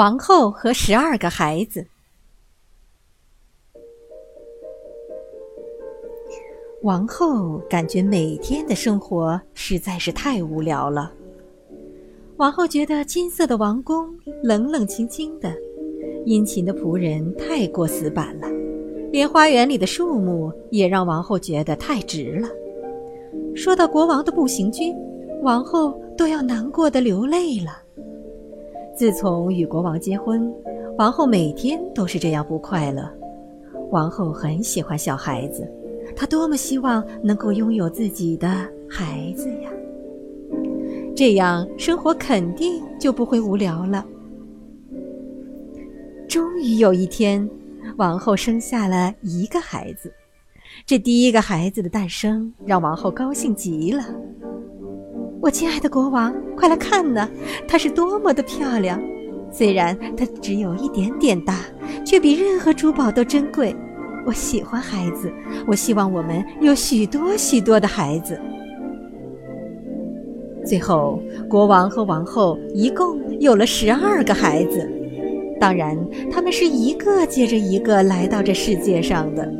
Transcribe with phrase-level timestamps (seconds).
[0.00, 1.86] 王后和十二个孩子。
[6.80, 11.12] 王后感觉每天的生活实在是太无聊了。
[12.38, 14.08] 王后觉得金色的王宫
[14.42, 15.54] 冷冷清清的，
[16.24, 18.48] 殷勤的仆人太过死板了，
[19.12, 22.48] 连花园里的树木也让王后觉得太直了。
[23.54, 24.96] 说到国王的步行军，
[25.42, 27.82] 王后都要难过的流泪了。
[28.96, 30.52] 自从与国王结婚，
[30.98, 33.10] 王后每天都是这样不快乐。
[33.90, 35.68] 王后很喜欢小孩子。
[36.16, 39.70] 她多么希望能够拥有自己的孩子呀！
[41.14, 44.04] 这样生活肯定就不会无聊了。
[46.28, 47.48] 终于有一天，
[47.96, 50.12] 王后生下了一个孩子。
[50.84, 54.02] 这第一个孩子的诞生让王后高兴极了。
[55.40, 57.26] 我亲爱的国王，快来看呐，
[57.66, 59.00] 她是多么的漂亮！
[59.50, 61.56] 虽然她只有一点点大，
[62.04, 63.74] 却比任何珠宝都珍贵。
[64.26, 65.32] 我喜欢孩子，
[65.66, 68.38] 我希望我们有许多许多的孩子。
[70.66, 74.86] 最后，国王和王后一共有了十二个孩子，
[75.58, 75.96] 当然，
[76.30, 79.50] 他们是一个接着一个来到这世界上的，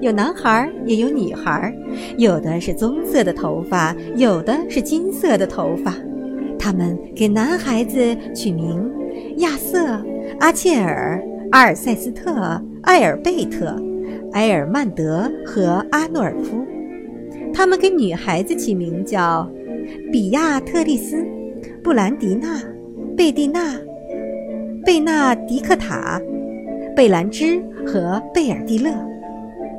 [0.00, 1.76] 有男孩也有女孩，
[2.16, 5.92] 有的是棕色的头发，有的是金色的头发。
[6.64, 8.90] 他们给男孩子取名
[9.36, 10.02] 亚瑟、
[10.40, 13.76] 阿切尔、阿尔塞斯特、艾尔贝特。
[14.32, 16.64] 埃尔曼德和阿诺尔夫，
[17.52, 19.46] 他们给女孩子起名叫
[20.10, 21.22] 比亚特丽斯、
[21.82, 22.58] 布兰迪娜、
[23.14, 23.78] 贝蒂娜、
[24.86, 26.18] 贝纳迪克塔、
[26.96, 28.90] 贝兰芝和贝尔蒂勒。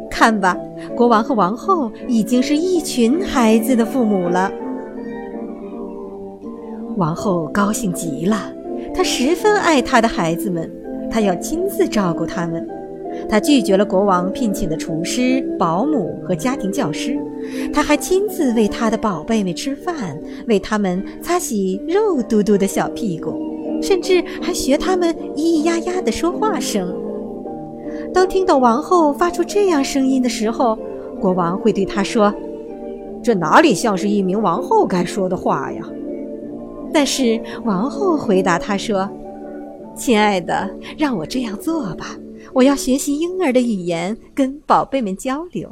[0.08, 0.56] 看吧，
[0.96, 4.52] 国王和王后已经是一群孩子的父母了。
[6.98, 8.54] 王后高兴极了，
[8.94, 10.72] 她十分爱她的孩子们，
[11.10, 12.66] 她要亲自照顾他们。
[13.30, 17.20] 她拒绝了国王聘请的厨师、保姆和家庭教师，
[17.74, 23.34] 她还亲自为她的宝贝们吃饭，为他们擦洗肉嘟嘟的小屁股，
[23.82, 26.96] 甚至还学他们咿咿呀呀的说话声。
[28.14, 30.78] 当听到王后发出这样声音的时候，
[31.20, 32.34] 国王会对她说
[33.22, 35.82] ：“这哪里像是一名王后该说的话呀？”
[36.96, 39.10] 但是王后回答他说
[39.98, 42.18] ：“亲爱的，让我这样做吧。”
[42.54, 45.70] 我要学习婴儿的语言，跟宝贝们交流。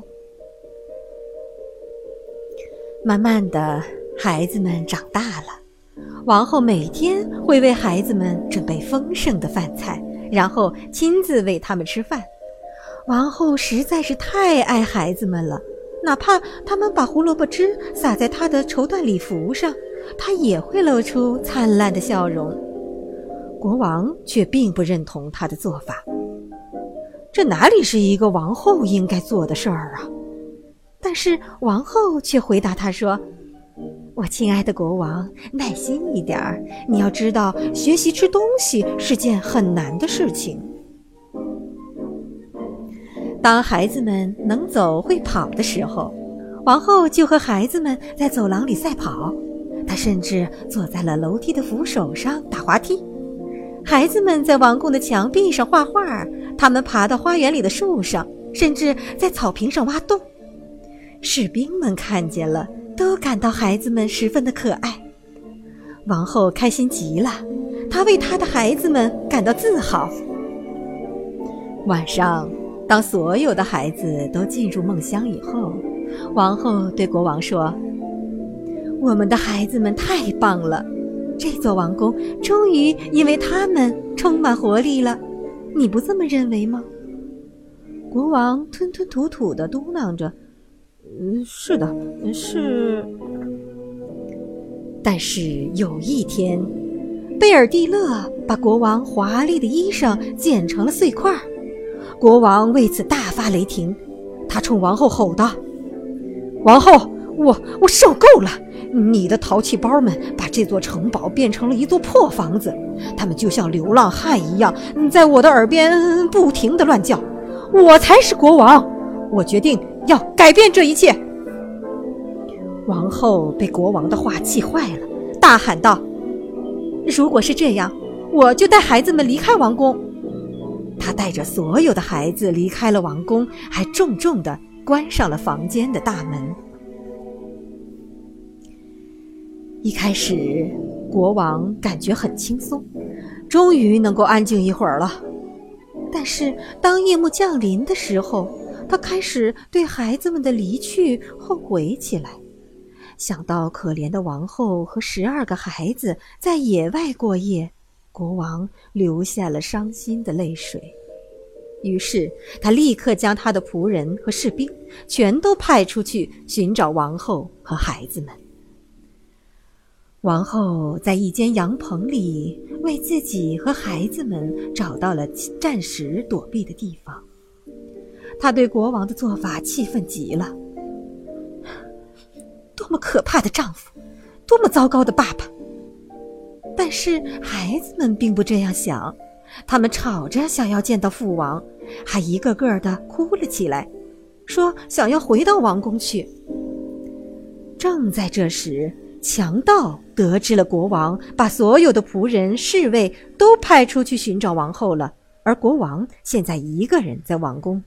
[3.05, 3.81] 慢慢的，
[4.19, 5.61] 孩子们长大了，
[6.25, 12.21] 王后每天会为孩子们准备丰盛的饭菜，然后亲自喂他们吃饭。
[13.07, 15.57] 王后实在是太爱孩子们了，
[16.03, 19.73] 哪怕他们把胡萝卜汁洒在她的绸缎礼服上，
[20.17, 22.55] 她也会露出灿烂的笑容。
[23.59, 26.03] 国王却并不认同她的做法。
[27.31, 30.07] 这哪里是一个王后应该做的事儿啊？
[31.01, 33.19] 但是王后却回答他说
[34.15, 36.63] ：“我亲爱的国王，耐心一点儿。
[36.87, 40.61] 你要知道，学习吃东西是件很难的事情。
[43.41, 46.13] 当孩子们能走会跑的时候，
[46.65, 49.33] 王后就和孩子们在走廊里赛跑。
[49.85, 53.03] 他甚至坐在了楼梯的扶手上打滑梯。
[53.85, 60.21] 孩子们在王宫的墙壁上画画。”他们爬到花园里的树上，甚至在草坪上挖洞。
[61.19, 64.93] 士兵们看见了，都感到孩子们十分的可爱。
[66.05, 67.31] 王后开心极了，
[67.89, 70.07] 她为她的孩子们感到自豪。
[71.87, 72.47] 晚上，
[72.87, 75.73] 当所有的孩子都进入梦乡以后，
[76.35, 77.73] 王后对国王说
[79.03, 80.83] ：“我们的孩子们太棒了，
[81.37, 85.19] 这座王宫终于因为他们充满活力了。”
[85.75, 86.81] 你不这么认为吗？
[88.09, 90.31] 国王吞吞吐吐的嘟囔着
[91.19, 91.93] ：“嗯，是的，
[92.33, 93.03] 是。”
[95.03, 95.41] 但是
[95.75, 96.63] 有一天，
[97.37, 101.39] 贝尔蒂勒把国王华丽的衣裳剪成了碎块儿，
[102.19, 103.93] 国王为此大发雷霆，
[104.47, 105.49] 他冲王后吼道
[106.63, 108.49] ：“王后，我我受够了！”
[108.93, 112.71] 你的淘气包们把这座城堡变成了一座破房子，
[113.17, 114.71] 他们就像流浪汉一样，
[115.09, 117.19] 在我的耳边不停地乱叫。
[117.73, 118.87] 我才是国王，
[119.31, 121.11] 我决定要改变这一切。
[122.85, 125.07] 王后被国王的话气坏了，
[125.41, 125.99] 大喊道
[127.17, 127.91] ：“如果是这样，
[128.31, 129.97] 我就带孩子们离开王宫。”
[130.99, 134.55] 她带着所有的孩子离开了王宫，还重重地
[134.85, 136.55] 关上了房间的大门。
[139.83, 140.71] 一开始，
[141.11, 142.81] 国王感觉很轻松，
[143.49, 145.21] 终于能够安静一会儿了。
[146.09, 148.49] 但是当夜幕降临的时候，
[148.87, 152.29] 他开始对孩子们的离去后悔起来。
[153.17, 157.69] 想到可怜的王后和十二个孩子在野外过夜，
[158.13, 160.81] 国王流下了伤心的泪水。
[161.81, 162.31] 于是
[162.61, 164.65] 他立刻将他的仆人和士兵
[165.09, 168.33] 全都派出去寻找王后和孩子们。
[170.23, 175.27] 王后在一间羊棚里为自己和孩子们找到了
[175.59, 177.21] 暂时躲避的地方。
[178.39, 180.55] 她对国王的做法气愤极了。
[182.73, 183.91] 多么可怕的丈夫，
[184.47, 185.45] 多么糟糕的爸爸！
[186.77, 189.13] 但是孩子们并不这样想，
[189.67, 191.61] 他们吵着想要见到父王，
[192.05, 193.91] 还一个个的哭了起来，
[194.45, 196.25] 说想要回到王宫去。
[197.77, 198.89] 正在这时，
[199.23, 207.81] 强盗得知了国王把所有的仆人、侍卫都派出去寻找王后了，而国王现在一个人在王宫。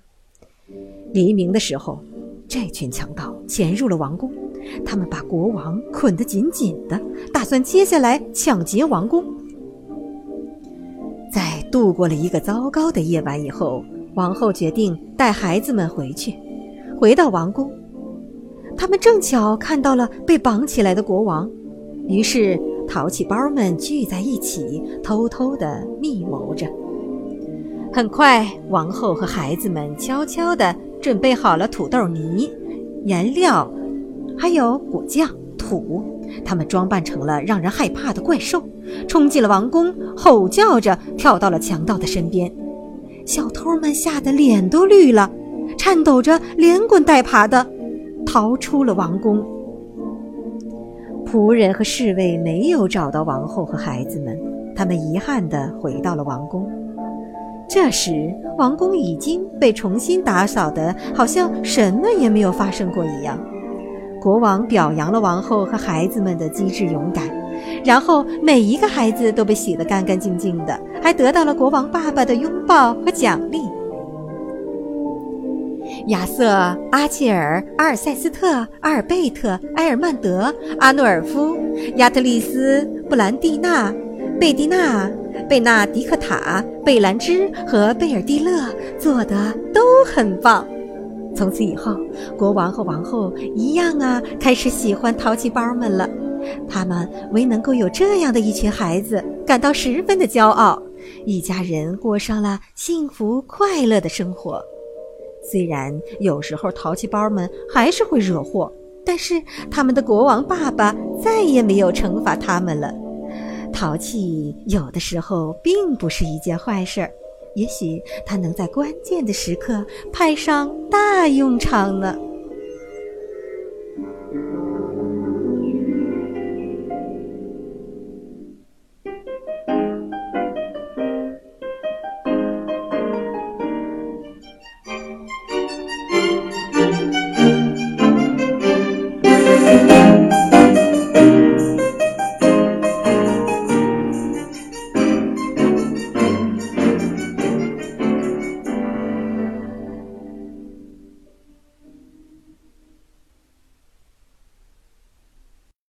[1.12, 2.02] 黎明的时候，
[2.48, 4.32] 这群强盗潜入了王宫。
[4.84, 6.98] 他们把国王捆得紧紧的，
[7.34, 9.22] 打算接下来抢劫王宫。
[11.30, 13.84] 在度过了一个糟糕的夜晚以后，
[14.14, 16.34] 王后决定带孩子们回去，
[16.98, 17.70] 回到王宫。
[18.76, 21.50] 他们正巧看到了被绑起来的国王，
[22.06, 26.67] 于是淘气包们聚在一起，偷偷地密谋着。
[27.93, 32.50] 很快，王后和孩子们悄悄地准备好了土豆泥、
[33.05, 33.70] 颜料。
[34.38, 36.05] 还有果酱、土，
[36.44, 38.62] 他们装扮成了让人害怕的怪兽，
[39.08, 42.52] 冲进了王宫，吼叫着跳到了强盗的身边。
[43.25, 45.31] 小偷们吓得脸都绿了，
[45.78, 47.67] 颤抖着连滚带爬的
[48.26, 49.43] 逃出了王宫。
[51.25, 54.38] 仆人和侍卫没有找到王后和孩子们，
[54.75, 56.69] 他们遗憾地回到了王宫。
[57.69, 63.38] 这时，王宫已经被重新打扫的，好像什么也没有发生过一样。
[64.20, 67.25] 国王表扬了王后和孩子们的机智勇敢，
[67.84, 73.61] 然后每一个孩子都被洗得干干净净的，还得到了国王爸爸的拥抱和奖励。
[76.08, 76.46] 亚瑟、
[76.92, 78.48] 阿切尔、阿尔塞斯特、
[78.80, 81.58] 阿尔贝特、埃尔曼德、阿诺尔夫、
[81.96, 83.92] 亚特丽斯、布兰蒂娜、
[84.38, 85.10] 贝蒂娜、
[85.48, 90.64] 贝纳迪克塔、贝兰芝和贝尔蒂勒做的都很棒。
[91.34, 91.96] 从此以后，
[92.38, 96.08] 国王和王后一样啊，开始喜欢淘气包们了。
[96.68, 100.80] 他们为能够有这样的一群孩子感到十分的骄傲，
[101.24, 104.62] 一家人过上了幸福快乐的生活。
[105.50, 108.72] 虽然有时候淘气包们还是会惹祸，
[109.04, 109.34] 但是
[109.70, 112.93] 他们的国王爸爸再也没有惩罚他们了。
[113.72, 117.10] 淘气有的时候并不是一件坏事儿。
[117.54, 119.82] 也许它能在关键的时刻
[120.12, 122.14] 派上大用场呢。